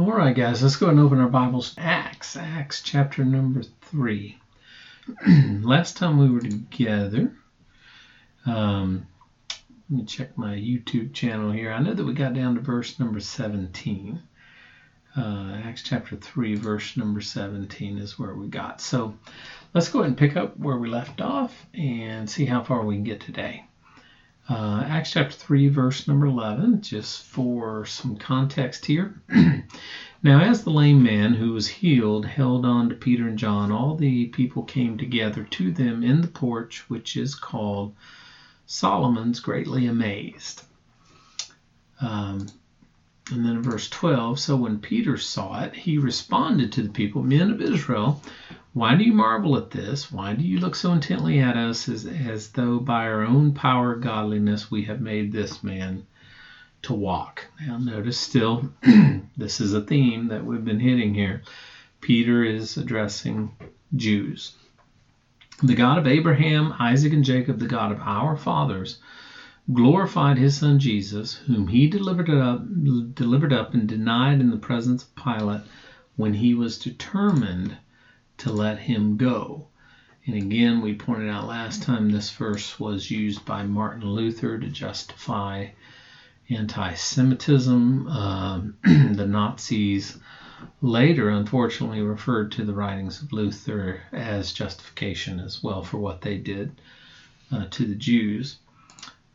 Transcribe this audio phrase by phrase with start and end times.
[0.00, 1.74] All right, guys, let's go and open our Bibles.
[1.76, 4.38] Acts, Acts chapter number three.
[5.28, 7.36] Last time we were together,
[8.46, 9.06] um,
[9.90, 11.70] let me check my YouTube channel here.
[11.70, 14.22] I know that we got down to verse number 17.
[15.18, 18.80] Uh, Acts chapter 3, verse number 17 is where we got.
[18.80, 19.14] So
[19.74, 22.94] let's go ahead and pick up where we left off and see how far we
[22.94, 23.66] can get today.
[24.50, 29.22] Uh, Acts chapter 3, verse number 11, just for some context here.
[30.24, 33.94] now, as the lame man who was healed held on to Peter and John, all
[33.94, 37.94] the people came together to them in the porch, which is called
[38.66, 40.64] Solomon's, greatly amazed.
[42.00, 42.48] Um,
[43.30, 47.22] and then in verse 12, so when Peter saw it, he responded to the people,
[47.22, 48.20] Men of Israel,
[48.72, 50.12] why do you marvel at this?
[50.12, 53.96] Why do you look so intently at us as, as though by our own power
[53.96, 56.04] godliness we have made this man
[56.82, 57.46] to walk?
[57.66, 58.70] Now, notice still,
[59.36, 61.42] this is a theme that we've been hitting here.
[62.00, 63.50] Peter is addressing
[63.96, 64.52] Jews.
[65.64, 68.98] The God of Abraham, Isaac, and Jacob, the God of our fathers,
[69.72, 72.62] glorified his son Jesus, whom he delivered up,
[73.14, 75.62] delivered up and denied in the presence of Pilate
[76.14, 77.76] when he was determined
[78.40, 79.68] to let him go.
[80.26, 84.68] And again, we pointed out last time this verse was used by Martin Luther to
[84.68, 85.68] justify
[86.48, 88.06] anti Semitism.
[88.06, 90.18] Um, the Nazis
[90.82, 96.36] later, unfortunately, referred to the writings of Luther as justification as well for what they
[96.36, 96.80] did
[97.52, 98.56] uh, to the Jews.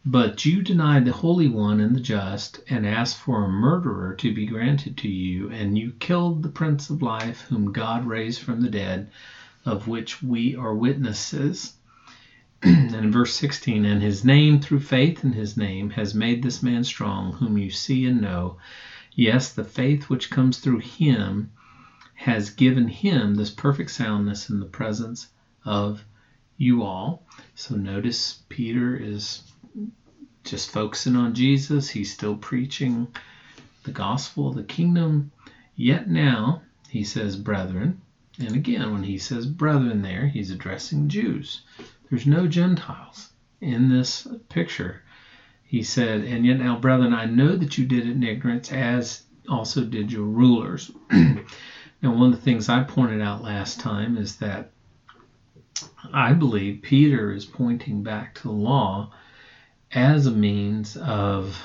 [0.07, 4.31] But you denied the Holy One and the just, and asked for a murderer to
[4.31, 8.61] be granted to you, and you killed the Prince of Life, whom God raised from
[8.61, 9.07] the dead,
[9.65, 11.73] of which we are witnesses.
[12.61, 16.61] and in verse 16, and his name, through faith in his name, has made this
[16.61, 18.57] man strong, whom you see and know.
[19.15, 21.47] Yes, the faith which comes through him
[22.13, 25.25] has given him this perfect soundness in the presence
[25.63, 26.05] of
[26.57, 27.23] you all.
[27.55, 29.41] So notice Peter is
[30.43, 31.89] just focusing on Jesus.
[31.89, 33.07] He's still preaching
[33.83, 35.31] the gospel the kingdom.
[35.75, 38.01] Yet now, he says, brethren.
[38.39, 41.61] And again, when he says brethren there, he's addressing Jews.
[42.09, 43.29] There's no Gentiles
[43.61, 45.01] in this picture.
[45.63, 49.23] He said, And yet now, brethren, I know that you did it in ignorance, as
[49.49, 50.91] also did your rulers.
[51.11, 51.43] now,
[52.01, 54.71] one of the things I pointed out last time is that
[56.13, 59.11] I believe Peter is pointing back to the law
[59.95, 61.57] as a means of,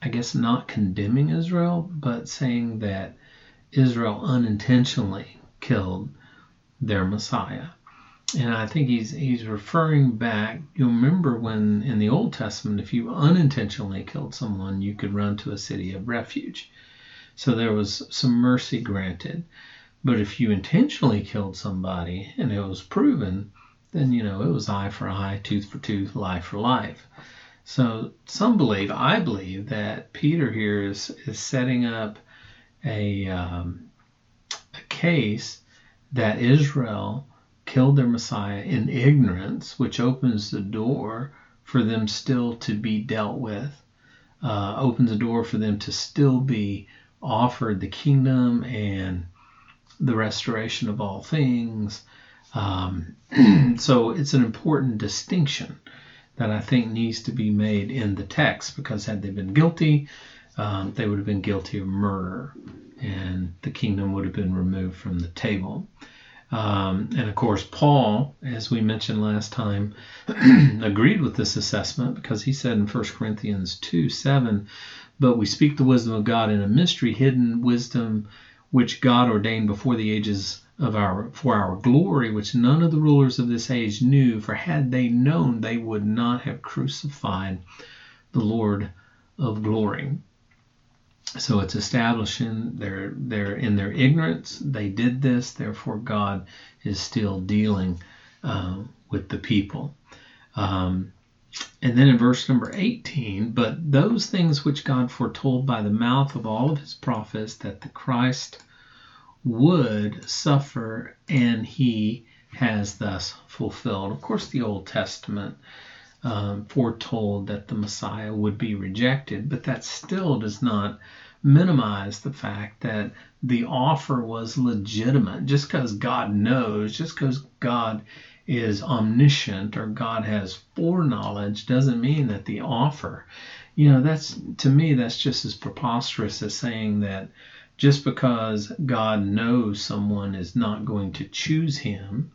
[0.00, 3.16] I guess, not condemning Israel, but saying that
[3.72, 6.08] Israel unintentionally killed
[6.80, 7.66] their Messiah.
[8.36, 10.60] And I think he's he's referring back.
[10.76, 15.36] You remember when in the Old Testament, if you unintentionally killed someone, you could run
[15.38, 16.70] to a city of refuge.
[17.34, 19.42] So there was some mercy granted.
[20.04, 23.50] But if you intentionally killed somebody and it was proven,
[23.92, 27.06] then you know it was eye for eye, tooth for tooth, life for life.
[27.64, 32.18] So some believe, I believe, that Peter here is is setting up
[32.84, 33.90] a um,
[34.74, 35.60] a case
[36.12, 37.26] that Israel
[37.64, 41.32] killed their Messiah in ignorance, which opens the door
[41.62, 43.82] for them still to be dealt with,
[44.42, 46.88] uh, opens the door for them to still be
[47.20, 49.26] offered the kingdom and
[50.00, 52.02] the restoration of all things
[52.54, 53.12] um,
[53.78, 55.78] so it's an important distinction
[56.36, 60.06] that I think needs to be made in the text because had they been guilty,
[60.56, 62.52] um, they would have been guilty of murder
[63.00, 65.86] and the kingdom would have been removed from the table.
[66.50, 69.92] Um, and of course, Paul, as we mentioned last time,
[70.80, 74.64] agreed with this assessment because he said in 1 Corinthians 2 7,
[75.20, 78.26] But we speak the wisdom of God in a mystery, hidden wisdom
[78.70, 83.00] which God ordained before the ages of our for our glory which none of the
[83.00, 87.58] rulers of this age knew for had they known they would not have crucified
[88.32, 88.88] the lord
[89.38, 90.18] of glory.
[91.36, 96.46] So it's establishing their in their ignorance they did this therefore god
[96.84, 98.00] is still dealing
[98.42, 98.78] uh,
[99.10, 99.94] with the people.
[100.54, 101.12] Um,
[101.82, 106.36] and then in verse number 18 but those things which god foretold by the mouth
[106.36, 108.62] of all of his prophets that the christ
[109.48, 112.22] would suffer, and he
[112.52, 114.12] has thus fulfilled.
[114.12, 115.56] Of course, the Old Testament
[116.24, 120.98] um, foretold that the Messiah would be rejected, but that still does not
[121.42, 123.10] minimize the fact that
[123.42, 125.46] the offer was legitimate.
[125.46, 128.02] Just because God knows, just because God
[128.46, 133.24] is omniscient or God has foreknowledge, doesn't mean that the offer
[133.74, 137.28] You know, that's to me that's just as preposterous as saying that
[137.78, 142.26] just because God knows someone is not going to choose him,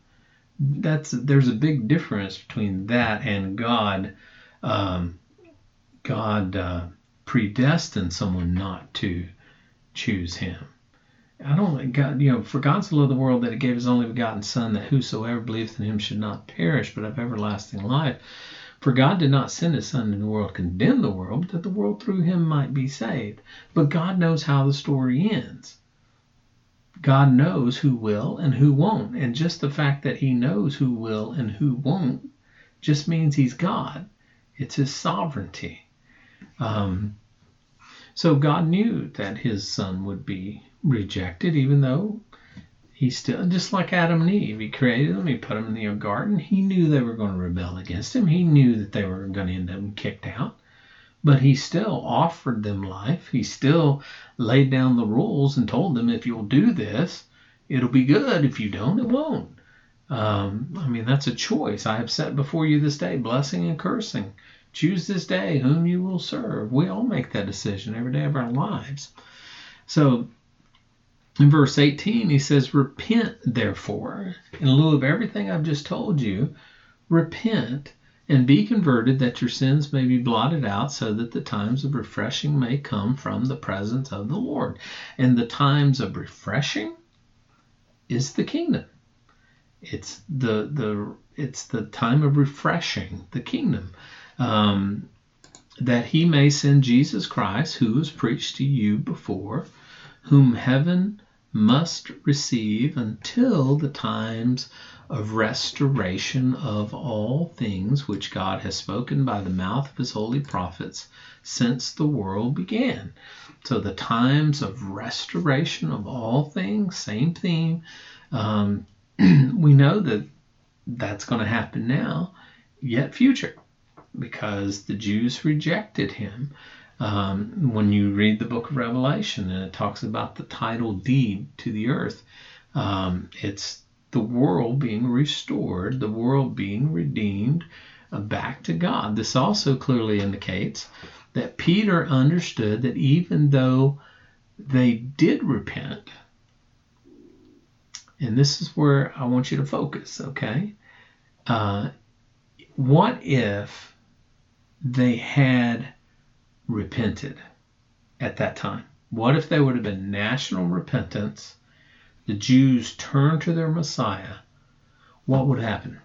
[0.58, 4.10] that's there's a big difference between that and God.
[4.62, 5.14] Um,
[6.02, 6.86] God uh,
[7.26, 9.26] predestined someone not to
[9.94, 10.66] choose him.
[11.44, 13.86] I don't God, you know, for God so loved the world that he gave his
[13.86, 18.16] only begotten Son, that whosoever believeth in him should not perish, but have everlasting life.
[18.84, 21.52] For God did not send his Son into the world to condemn the world, but
[21.52, 23.40] that the world through him might be saved.
[23.72, 25.78] But God knows how the story ends.
[27.00, 29.16] God knows who will and who won't.
[29.16, 32.28] And just the fact that he knows who will and who won't
[32.82, 34.06] just means he's God.
[34.58, 35.86] It's his sovereignty.
[36.58, 37.16] Um,
[38.12, 42.20] so God knew that his son would be rejected, even though
[43.04, 45.92] he still, just like Adam and Eve, he created them, he put them in the
[45.92, 46.38] garden.
[46.38, 48.26] He knew they were going to rebel against him.
[48.26, 50.56] He knew that they were going to end up kicked out.
[51.22, 53.28] But he still offered them life.
[53.28, 54.02] He still
[54.38, 57.24] laid down the rules and told them, if you'll do this,
[57.68, 58.42] it'll be good.
[58.42, 59.50] If you don't, it won't.
[60.08, 61.84] Um, I mean, that's a choice.
[61.84, 64.32] I have set before you this day blessing and cursing.
[64.72, 66.72] Choose this day whom you will serve.
[66.72, 69.10] We all make that decision every day of our lives.
[69.86, 70.28] So
[71.40, 76.54] in verse 18, he says, Repent, therefore, in lieu of everything I've just told you,
[77.08, 77.92] repent
[78.28, 81.94] and be converted that your sins may be blotted out so that the times of
[81.94, 84.78] refreshing may come from the presence of the Lord.
[85.18, 86.94] And the times of refreshing
[88.08, 88.84] is the kingdom.
[89.82, 93.90] It's the the it's the time of refreshing the kingdom
[94.38, 95.08] um,
[95.80, 99.66] that he may send Jesus Christ, who was preached to you before,
[100.22, 101.20] whom heaven
[101.54, 104.68] must receive until the times
[105.08, 110.40] of restoration of all things which God has spoken by the mouth of his holy
[110.40, 111.06] prophets
[111.44, 113.12] since the world began.
[113.62, 117.82] So, the times of restoration of all things, same theme.
[118.32, 118.86] Um,
[119.18, 120.26] we know that
[120.88, 122.34] that's going to happen now,
[122.80, 123.54] yet future
[124.18, 126.50] because the Jews rejected him.
[127.00, 131.46] Um, when you read the book of Revelation and it talks about the title deed
[131.58, 132.22] to the earth,
[132.74, 133.82] um, it's
[134.12, 137.64] the world being restored, the world being redeemed
[138.12, 139.16] uh, back to God.
[139.16, 140.88] This also clearly indicates
[141.32, 143.98] that Peter understood that even though
[144.56, 146.10] they did repent,
[148.20, 150.74] and this is where I want you to focus, okay?
[151.46, 151.88] Uh,
[152.76, 153.94] what if
[154.80, 155.92] they had
[156.66, 157.36] repented
[158.20, 158.84] at that time?
[159.10, 161.56] What if there would have been national repentance?
[162.26, 164.36] The Jews turned to their Messiah.
[165.26, 166.00] What would happen?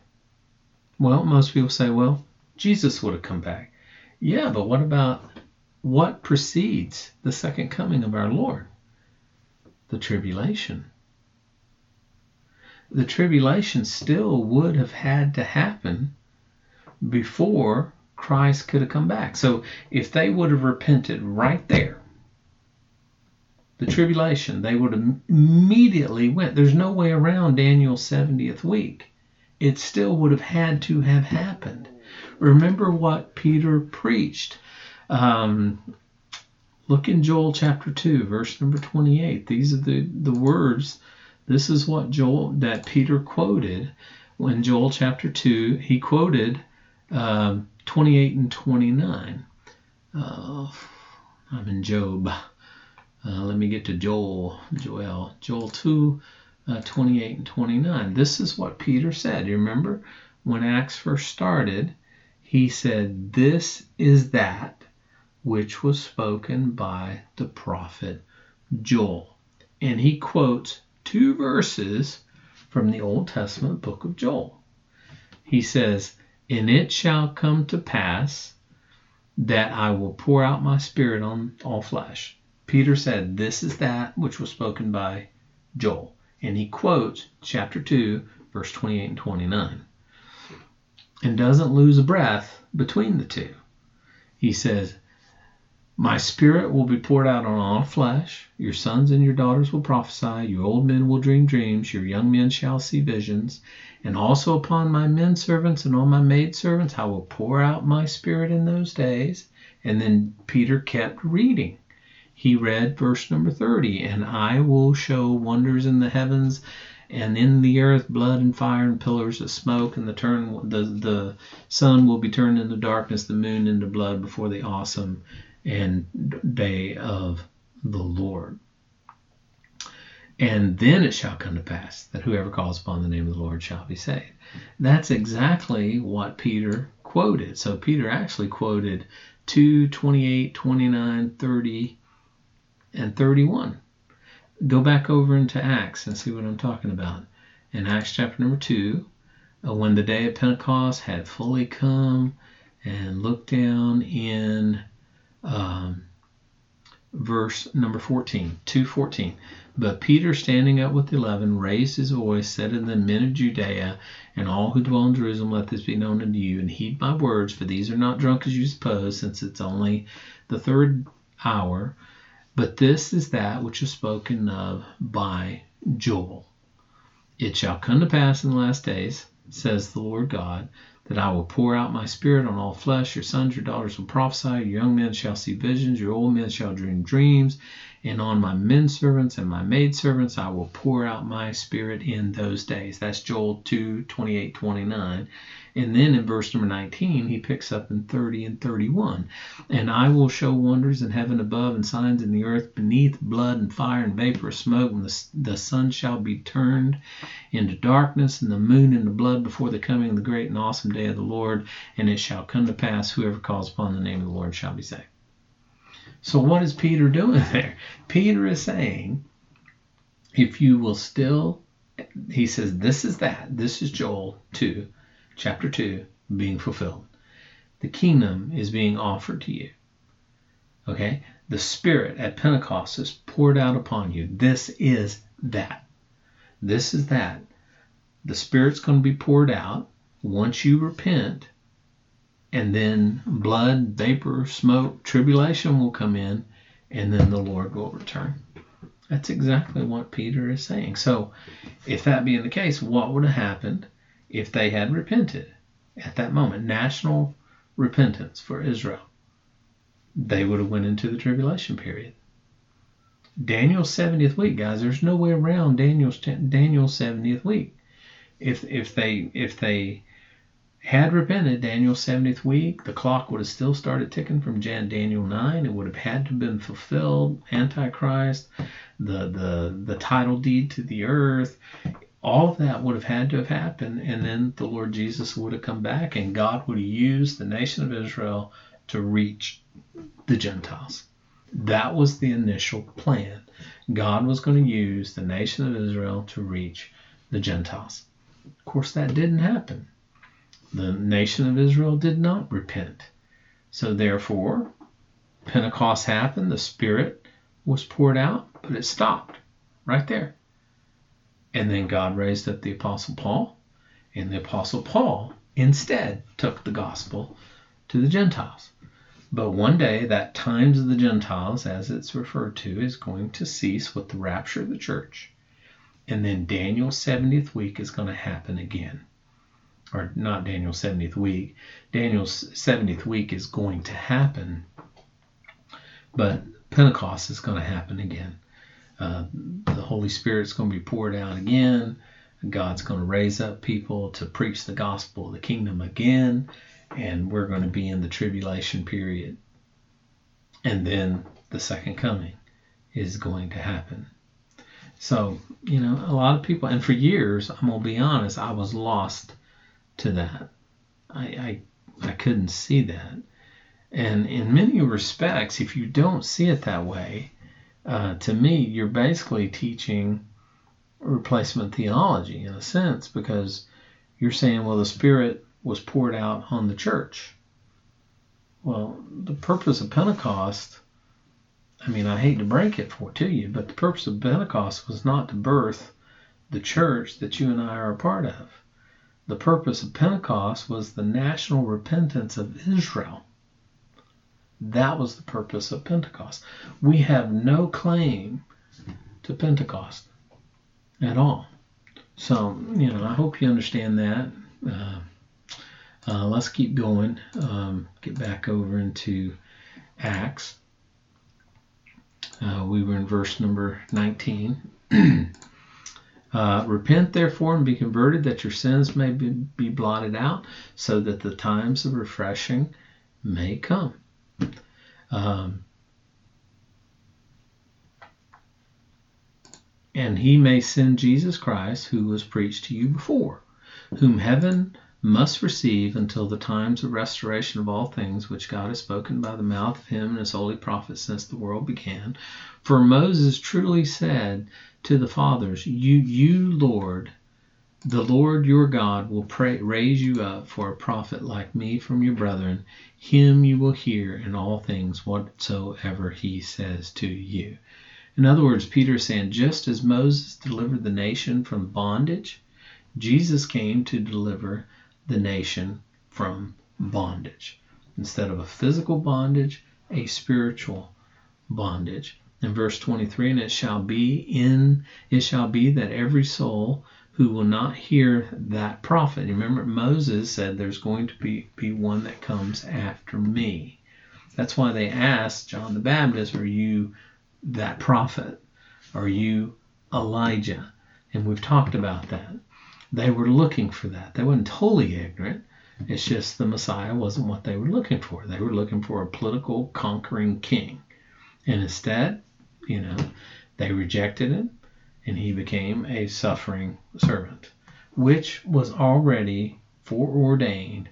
[1.00, 2.26] Well, most people say, well,
[2.58, 3.72] Jesus would have come back.
[4.20, 5.24] Yeah, but what about
[5.82, 8.68] what precedes the second coming of our Lord?
[9.88, 10.86] The tribulation.
[12.92, 16.16] The tribulation still would have had to happen
[17.08, 19.38] before Christ could have come back.
[19.38, 22.02] So if they would have repented right there,
[23.78, 26.54] the tribulation, they would have immediately went.
[26.54, 29.06] There's no way around Daniel's 70th week.
[29.62, 31.88] It still would have had to have happened.
[32.40, 34.58] Remember what Peter preached.
[35.10, 35.96] Um,
[36.90, 39.48] look in Joel chapter 2, verse number 28.
[39.48, 41.00] These are the, the words.
[41.48, 43.92] This is what Joel that Peter quoted
[44.36, 45.78] when Joel chapter 2.
[45.78, 46.60] He quoted
[47.12, 49.46] um, 28 and 29.
[50.14, 50.72] Uh,
[51.52, 52.28] I'm in Job.
[52.28, 56.22] Uh, let me get to Joel, Joel, Joel 2,
[56.68, 58.14] uh, 28 and 29.
[58.14, 59.48] This is what Peter said.
[59.48, 60.04] You remember
[60.44, 61.96] when Acts first started,
[62.44, 64.84] he said, This is that
[65.42, 68.24] which was spoken by the prophet
[68.84, 69.36] Joel.
[69.82, 72.20] And he quotes two verses
[72.70, 74.62] from the Old Testament book of Joel.
[75.44, 76.14] He says,
[76.50, 78.54] and it shall come to pass
[79.38, 82.38] that I will pour out my spirit on all flesh.
[82.66, 85.30] Peter said, This is that which was spoken by
[85.78, 86.16] Joel.
[86.42, 89.86] And he quotes chapter 2, verse 28 and 29.
[91.24, 93.54] And doesn't lose a breath between the two.
[94.38, 94.96] He says,
[96.02, 98.48] my spirit will be poured out on all flesh.
[98.58, 100.46] Your sons and your daughters will prophesy.
[100.48, 101.92] Your old men will dream dreams.
[101.92, 103.60] Your young men shall see visions.
[104.02, 107.84] And also upon my men servants and on my maid servants I will pour out
[107.84, 109.44] my spirit in those days.
[109.84, 111.76] And then Peter kept reading.
[112.34, 116.62] He read verse number 30 And I will show wonders in the heavens
[117.10, 120.84] and in the earth blood and fire and pillars of smoke, and the turn the
[120.84, 121.36] the
[121.68, 125.20] sun will be turned into darkness, the moon into blood before the awesome
[125.66, 126.06] and
[126.56, 127.44] day of
[127.84, 128.60] the Lord.
[130.40, 133.40] And then it shall come to pass that whoever calls upon the name of the
[133.40, 134.32] Lord shall be saved.
[134.80, 137.58] That's exactly what Peter quoted.
[137.58, 139.06] So Peter actually quoted
[139.48, 141.98] 2, 28, 29, 30,
[142.94, 143.78] and 31.
[144.66, 147.26] Go back over into Acts and see what I'm talking about.
[147.74, 149.06] In Acts chapter number 2,
[149.68, 152.34] uh, when the day of Pentecost had fully come,
[152.86, 154.82] and look down in
[155.44, 156.04] um,
[157.14, 159.34] verse number 14, 214.
[159.78, 163.34] But Peter, standing up with the eleven, raised his voice, said to the men of
[163.34, 163.98] Judea
[164.36, 167.14] and all who dwell in Jerusalem, Let this be known unto you, and heed my
[167.14, 170.06] words, for these are not drunk as you suppose, since it's only
[170.50, 171.06] the third
[171.44, 171.94] hour.
[172.56, 175.62] But this is that which is spoken of by
[175.98, 176.46] Joel.
[177.38, 180.68] It shall come to pass in the last days, says the Lord God,
[181.10, 183.16] that I will pour out my spirit on all flesh.
[183.16, 186.50] Your sons, your daughters will prophesy, your young men shall see visions, your old men
[186.50, 187.58] shall dream dreams,
[188.04, 192.02] and on my men servants and my maid servants I will pour out my spirit
[192.02, 192.98] in those days.
[192.98, 195.28] That's Joel 2 28 29.
[195.76, 199.28] And then in verse number 19, he picks up in 30 and 31.
[199.70, 203.58] And I will show wonders in heaven above and signs in the earth beneath, blood
[203.58, 204.92] and fire and vapor of smoke.
[204.92, 206.98] And the, the sun shall be turned
[207.52, 210.92] into darkness and the moon into blood before the coming of the great and awesome
[210.92, 211.68] day of the Lord.
[211.98, 214.74] And it shall come to pass, whoever calls upon the name of the Lord shall
[214.74, 215.04] be saved.
[216.22, 217.78] So, what is Peter doing there?
[218.08, 219.24] Peter is saying,
[220.34, 221.64] if you will still,
[222.30, 223.56] he says, this is that.
[223.56, 224.88] This is Joel 2
[225.36, 227.06] chapter 2 being fulfilled.
[227.80, 229.72] The kingdom is being offered to you.
[230.88, 231.24] Okay?
[231.48, 234.28] The Spirit at Pentecost is poured out upon you.
[234.32, 235.86] This is that.
[236.62, 237.42] This is that.
[238.26, 239.90] The Spirit's going to be poured out
[240.22, 241.50] once you repent,
[242.52, 246.44] and then blood, vapor, smoke, tribulation will come in,
[246.92, 248.34] and then the Lord will return.
[249.10, 250.96] That's exactly what Peter is saying.
[250.96, 251.32] So,
[251.86, 253.88] if that being the case, what would have happened
[254.30, 255.48] if they had repented
[255.98, 257.34] at that moment, national
[257.76, 259.02] repentance for Israel,
[260.16, 262.14] they would have went into the tribulation period.
[263.44, 267.76] Daniel's 70th week, guys, there's no way around Daniel's Daniel's 70th week.
[268.40, 270.04] If if they if they
[270.90, 275.24] had repented Daniel's 70th week, the clock would have still started ticking from Jan Daniel
[275.24, 275.64] 9.
[275.68, 277.44] It would have had to have been fulfilled.
[277.52, 278.48] Antichrist,
[279.00, 281.60] the the the title deed to the earth,
[282.24, 285.52] all of that would have had to have happened, and then the Lord Jesus would
[285.52, 288.52] have come back, and God would have used the nation of Israel
[288.88, 289.62] to reach
[290.26, 291.04] the Gentiles.
[291.54, 293.42] That was the initial plan.
[293.94, 296.92] God was going to use the nation of Israel to reach
[297.30, 298.06] the Gentiles.
[298.44, 299.86] Of course, that didn't happen.
[300.74, 303.10] The nation of Israel did not repent.
[303.72, 304.72] So, therefore,
[305.46, 307.28] Pentecost happened, the Spirit
[307.66, 309.38] was poured out, but it stopped
[309.86, 310.36] right there.
[311.54, 313.60] And then God raised up the Apostle Paul,
[314.14, 317.36] and the Apostle Paul instead took the gospel
[317.88, 318.70] to the Gentiles.
[319.32, 323.46] But one day, that times of the Gentiles, as it's referred to, is going to
[323.46, 325.32] cease with the rapture of the church.
[326.08, 329.02] And then Daniel's 70th week is going to happen again.
[329.94, 331.56] Or not Daniel's 70th week.
[331.92, 334.66] Daniel's 70th week is going to happen.
[336.14, 338.38] But Pentecost is going to happen again.
[339.00, 341.98] Uh, the Holy Spirit's going to be poured out again.
[342.48, 346.50] God's going to raise up people to preach the gospel of the kingdom again.
[346.96, 349.38] And we're going to be in the tribulation period.
[350.64, 352.34] And then the second coming
[352.94, 354.08] is going to happen.
[355.00, 358.38] So, you know, a lot of people, and for years, I'm going to be honest,
[358.38, 359.34] I was lost
[360.00, 360.50] to that.
[361.10, 361.62] I, I,
[362.02, 363.18] I couldn't see that.
[363.92, 367.32] And in many respects, if you don't see it that way,
[367.86, 370.26] uh, to me, you're basically teaching
[371.00, 373.66] replacement theology in a sense because
[374.20, 377.36] you're saying, well, the Spirit was poured out on the church.
[378.64, 380.80] Well, the purpose of Pentecost,
[381.82, 384.88] I mean, I hate to break it for to you, but the purpose of Pentecost
[384.88, 385.92] was not to birth
[386.52, 388.50] the church that you and I are a part of.
[389.30, 393.24] The purpose of Pentecost was the national repentance of Israel.
[394.60, 396.44] That was the purpose of Pentecost.
[396.82, 398.44] We have no claim
[399.22, 400.08] to Pentecost
[401.00, 401.46] at all.
[402.16, 404.32] So, you know, I hope you understand that.
[404.68, 405.00] Uh,
[406.08, 407.20] uh, let's keep going.
[407.40, 409.38] Um, get back over into
[410.00, 410.58] Acts.
[412.42, 414.60] Uh, we were in verse number 19.
[416.34, 420.46] Uh, Repent therefore and be converted, that your sins may be, be blotted out,
[420.76, 422.70] so that the times of refreshing
[423.24, 423.94] may come.
[425.12, 425.64] Um,
[429.96, 433.42] and he may send Jesus Christ, who was preached to you before,
[433.98, 434.72] whom heaven
[435.02, 439.36] must receive until the times of restoration of all things which God has spoken by
[439.36, 442.16] the mouth of him and his holy prophets since the world began.
[442.64, 444.50] For Moses truly said
[444.84, 447.12] to the fathers, You, you, Lord,
[447.86, 452.04] the Lord your God will pray, raise you up for a prophet like me from
[452.04, 452.66] your brethren.
[452.98, 457.58] Him you will hear in all things whatsoever he says to you.
[458.18, 462.42] In other words, Peter is saying, just as Moses delivered the nation from bondage,
[462.98, 464.66] Jesus came to deliver
[465.08, 467.62] the nation from bondage.
[467.98, 470.92] Instead of a physical bondage, a spiritual
[471.50, 472.20] bondage.
[472.42, 476.86] In verse 23, and it shall be in it shall be that every soul
[477.20, 479.28] who will not hear that prophet.
[479.28, 483.82] Remember, Moses said there's going to be, be one that comes after me.
[484.38, 486.96] That's why they asked John the Baptist, Are you
[487.44, 488.42] that prophet?
[488.96, 489.58] Are you
[489.94, 490.72] Elijah?
[491.14, 492.36] And we've talked about that.
[492.94, 494.14] They were looking for that.
[494.14, 495.44] They weren't totally ignorant.
[495.90, 498.26] It's just the Messiah wasn't what they were looking for.
[498.26, 500.82] They were looking for a political conquering king.
[501.46, 502.22] And instead,
[502.70, 502.96] you know,
[503.58, 504.52] they rejected him
[505.06, 507.50] and he became a suffering servant,
[507.96, 510.88] which was already foreordained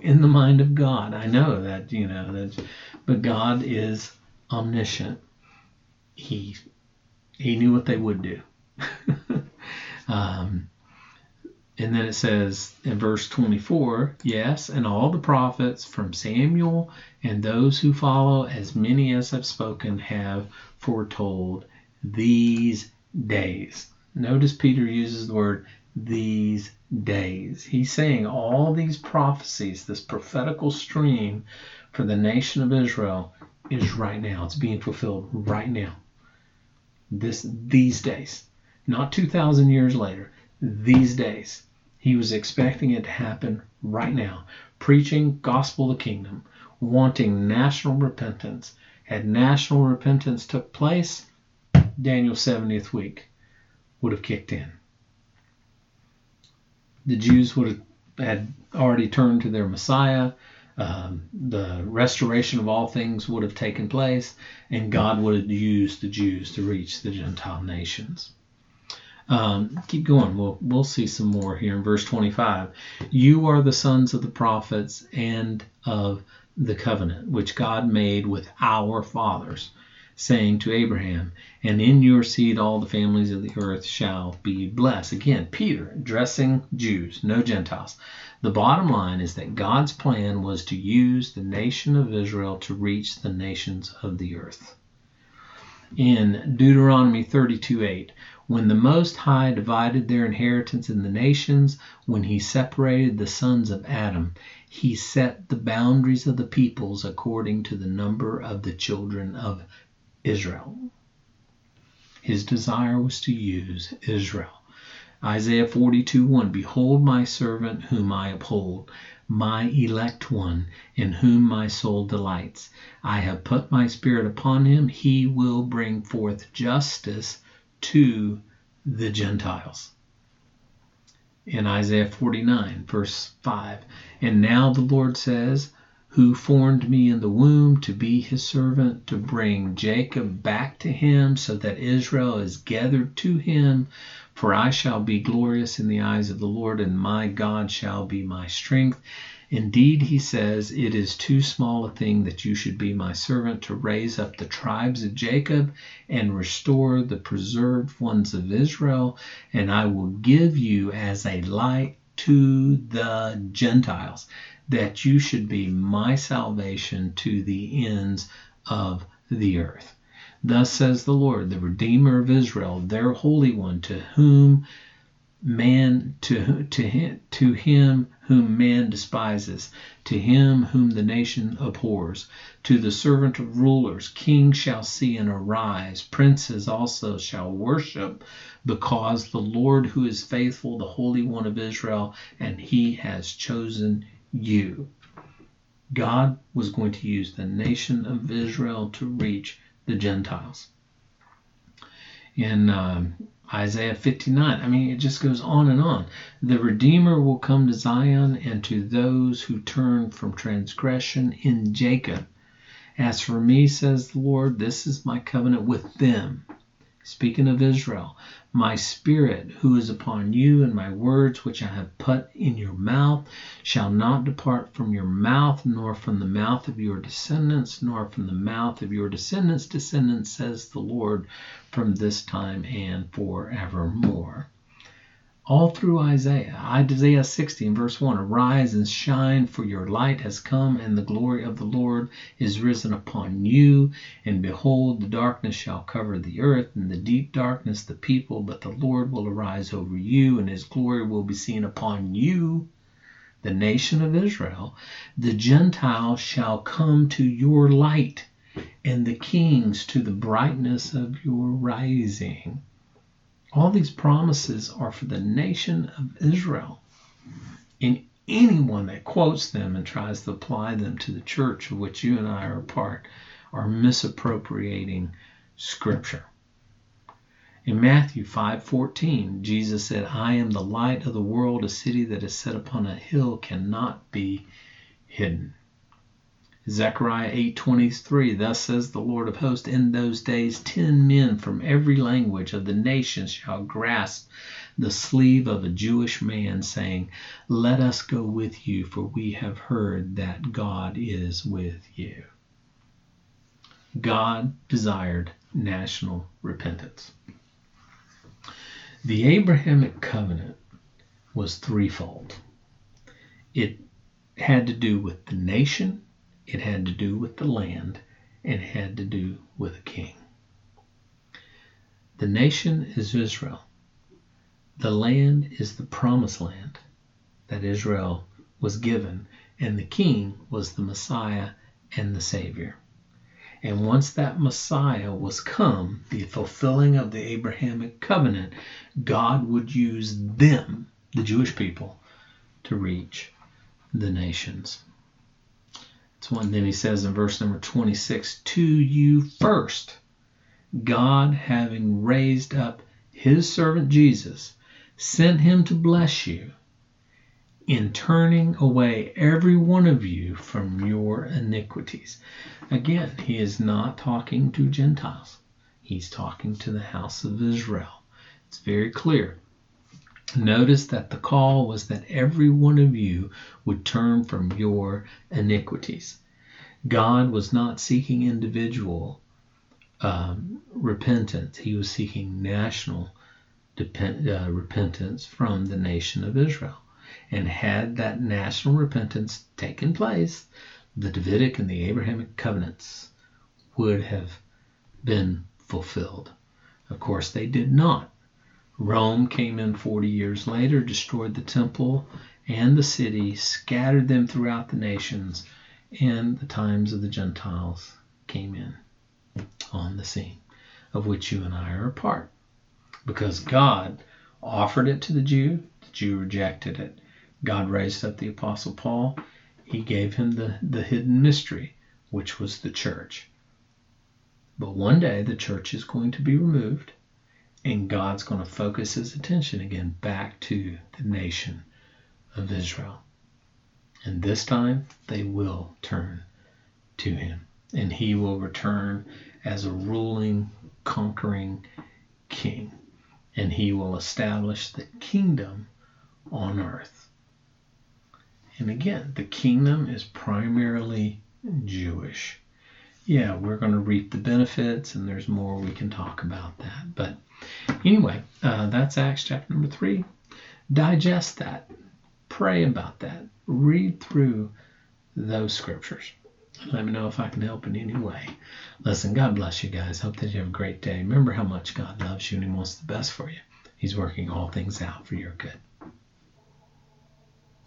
[0.00, 1.14] in the mind of God.
[1.14, 2.64] I know that, you know, that
[3.06, 4.10] but God is
[4.50, 5.20] omniscient.
[6.14, 6.56] He
[7.38, 8.40] he knew what they would do.
[10.08, 10.68] um,
[11.78, 16.90] and then it says in verse 24, yes, and all the prophets from Samuel
[17.22, 20.46] and those who follow, as many as have spoken, have
[20.78, 21.64] foretold
[22.02, 22.90] these
[23.26, 23.86] days.
[24.14, 26.70] Notice Peter uses the word these
[27.04, 27.62] days.
[27.62, 31.44] He's saying all these prophecies, this prophetical stream
[31.92, 33.32] for the nation of Israel
[33.70, 34.44] is right now.
[34.44, 35.96] It's being fulfilled right now.
[37.10, 38.44] This these days.
[38.86, 40.30] Not 2000 years later.
[40.60, 41.62] These days.
[41.98, 44.44] He was expecting it to happen right now.
[44.78, 46.42] Preaching gospel of the kingdom,
[46.82, 48.72] wanting national repentance.
[49.04, 51.24] Had national repentance took place,
[52.00, 53.28] Daniel's 70th week
[54.00, 54.72] would have kicked in.
[57.06, 57.80] The Jews would have
[58.18, 60.32] had already turned to their Messiah.
[60.76, 64.34] Um, the restoration of all things would have taken place,
[64.70, 68.30] and God would have used the Jews to reach the Gentile nations.
[69.28, 70.36] Um, keep going.
[70.36, 72.70] We'll we'll see some more here in verse 25.
[73.10, 76.22] You are the sons of the prophets and of
[76.56, 79.70] the covenant which God made with our fathers,
[80.14, 84.68] saying to Abraham, And in your seed all the families of the earth shall be
[84.68, 85.12] blessed.
[85.12, 87.98] Again, Peter addressing Jews, no Gentiles.
[88.42, 92.74] The bottom line is that God's plan was to use the nation of Israel to
[92.74, 94.76] reach the nations of the earth.
[95.96, 98.12] In Deuteronomy 32 8,
[98.46, 103.70] when the Most High divided their inheritance in the nations, when he separated the sons
[103.70, 104.32] of Adam,
[104.74, 109.62] he set the boundaries of the peoples according to the number of the children of
[110.24, 110.90] Israel.
[112.22, 114.62] His desire was to use Israel.
[115.22, 118.90] Isaiah 42 1 Behold my servant whom I uphold,
[119.28, 122.70] my elect one, in whom my soul delights.
[123.04, 127.36] I have put my spirit upon him, he will bring forth justice
[127.82, 128.40] to
[128.86, 129.91] the Gentiles.
[131.44, 133.80] In Isaiah 49, verse 5,
[134.20, 135.70] and now the Lord says,
[136.10, 140.92] Who formed me in the womb to be his servant, to bring Jacob back to
[140.92, 143.86] him, so that Israel is gathered to him.
[144.36, 148.04] For I shall be glorious in the eyes of the Lord, and my God shall
[148.04, 149.00] be my strength.
[149.54, 153.60] Indeed, he says, It is too small a thing that you should be my servant
[153.64, 155.70] to raise up the tribes of Jacob
[156.08, 159.14] and restore the preserved ones of Israel,
[159.52, 164.24] and I will give you as a light to the Gentiles,
[164.70, 168.26] that you should be my salvation to the ends
[168.64, 169.94] of the earth.
[170.42, 174.62] Thus says the Lord, the Redeemer of Israel, their Holy One, to whom
[175.42, 179.70] man to to him, to him whom man despises,
[180.04, 182.26] to him whom the nation abhors,
[182.62, 188.24] to the servant of rulers, kings shall see and arise, princes also shall worship,
[188.64, 194.04] because the Lord who is faithful, the Holy One of Israel, and he has chosen
[194.32, 194.88] you.
[195.92, 200.68] God was going to use the nation of Israel to reach the Gentiles.
[202.36, 202.70] In
[203.52, 204.60] Isaiah 59.
[204.60, 206.06] I mean, it just goes on and on.
[206.42, 212.24] The Redeemer will come to Zion and to those who turn from transgression in Jacob.
[212.98, 216.44] As for me, says the Lord, this is my covenant with them.
[217.04, 218.14] Speaking of Israel,
[218.52, 222.74] my spirit who is upon you and my words which I have put in your
[222.74, 223.28] mouth
[223.60, 228.26] shall not depart from your mouth, nor from the mouth of your descendants, nor from
[228.28, 231.26] the mouth of your descendants' descendants, says the Lord,
[231.72, 234.46] from this time and forevermore
[235.44, 236.56] all through Isaiah.
[236.62, 241.42] Isaiah 60 verse 1 Arise and shine, for your light has come, and the glory
[241.42, 243.90] of the Lord is risen upon you.
[244.24, 248.60] And behold, the darkness shall cover the earth, and the deep darkness the people, but
[248.60, 252.66] the Lord will arise over you, and his glory will be seen upon you.
[253.42, 254.76] The nation of Israel,
[255.18, 258.26] the Gentiles shall come to your light,
[258.84, 262.60] and the kings to the brightness of your rising.
[263.54, 266.82] All these promises are for the nation of Israel.
[267.82, 272.02] And anyone that quotes them and tries to apply them to the church of which
[272.02, 273.06] you and I are a part
[273.52, 275.12] are misappropriating
[275.56, 276.24] scripture.
[277.64, 282.22] In Matthew 5:14, Jesus said, "I am the light of the world, a city that
[282.22, 284.46] is set upon a hill cannot be
[285.06, 285.54] hidden."
[286.68, 291.96] Zechariah 8:23 Thus says the Lord of hosts in those days ten men from every
[291.96, 294.30] language of the nations shall grasp
[294.78, 297.10] the sleeve of a Jewish man saying
[297.48, 302.22] let us go with you for we have heard that God is with you
[304.00, 307.10] God desired national repentance.
[309.04, 310.56] The Abrahamic covenant
[311.34, 312.36] was threefold.
[313.52, 313.80] It
[314.38, 316.00] had to do with the nation
[316.46, 318.00] it had to do with the land
[318.44, 320.14] and it had to do with a king.
[322.18, 323.60] The nation is Israel.
[324.78, 326.78] The land is the promised land
[327.48, 328.24] that Israel
[328.60, 329.26] was given,
[329.60, 331.50] and the king was the Messiah
[331.96, 332.76] and the Savior.
[333.62, 338.54] And once that Messiah was come, the fulfilling of the Abrahamic covenant,
[339.04, 341.98] God would use them, the Jewish people,
[342.64, 343.30] to reach
[343.94, 344.78] the nations.
[346.22, 346.52] That's one.
[346.52, 349.98] Then he says in verse number 26 To you first,
[350.84, 352.80] God, having raised up
[353.10, 354.52] his servant Jesus,
[354.96, 356.52] sent him to bless you
[357.66, 362.20] in turning away every one of you from your iniquities.
[362.70, 365.38] Again, he is not talking to Gentiles,
[365.80, 368.04] he's talking to the house of Israel.
[368.46, 369.41] It's very clear.
[370.36, 373.30] Notice that the call was that every one of you
[373.64, 376.16] would turn from your iniquities.
[376.88, 379.20] God was not seeking individual
[380.00, 383.10] um, repentance, He was seeking national
[383.76, 386.82] depend, uh, repentance from the nation of Israel.
[387.30, 390.44] And had that national repentance taken place,
[390.96, 393.10] the Davidic and the Abrahamic covenants
[393.76, 394.38] would have
[395.04, 396.32] been fulfilled.
[396.90, 398.11] Of course, they did not.
[398.78, 402.06] Rome came in 40 years later, destroyed the temple
[402.48, 405.44] and the city, scattered them throughout the nations,
[406.00, 408.74] and the times of the Gentiles came in
[409.72, 410.38] on the scene,
[410.94, 412.30] of which you and I are a part.
[413.04, 414.02] Because God
[414.42, 416.98] offered it to the Jew, the Jew rejected it.
[417.44, 419.16] God raised up the Apostle Paul,
[419.64, 421.74] he gave him the, the hidden mystery,
[422.10, 423.28] which was the church.
[424.58, 426.92] But one day the church is going to be removed
[427.64, 431.62] and God's going to focus his attention again back to the nation
[432.36, 433.02] of Israel.
[434.04, 436.22] And this time they will turn
[436.98, 439.06] to him, and he will return
[439.44, 440.50] as a ruling,
[440.84, 441.64] conquering
[442.28, 442.72] king,
[443.36, 445.68] and he will establish the kingdom
[446.30, 447.08] on earth.
[448.58, 451.20] And again, the kingdom is primarily
[451.64, 452.40] Jewish.
[453.04, 456.94] Yeah, we're going to reap the benefits, and there's more we can talk about that.
[456.94, 457.16] But
[457.84, 460.04] Anyway, uh, that's Acts chapter number three.
[460.72, 461.68] Digest that.
[462.28, 463.24] Pray about that.
[463.46, 464.50] Read through
[465.16, 466.12] those scriptures.
[466.72, 468.28] Let me know if I can help in any way.
[468.84, 469.98] Listen, God bless you guys.
[469.98, 470.98] Hope that you have a great day.
[470.98, 473.38] Remember how much God loves you and He wants the best for you.
[473.76, 475.58] He's working all things out for your good.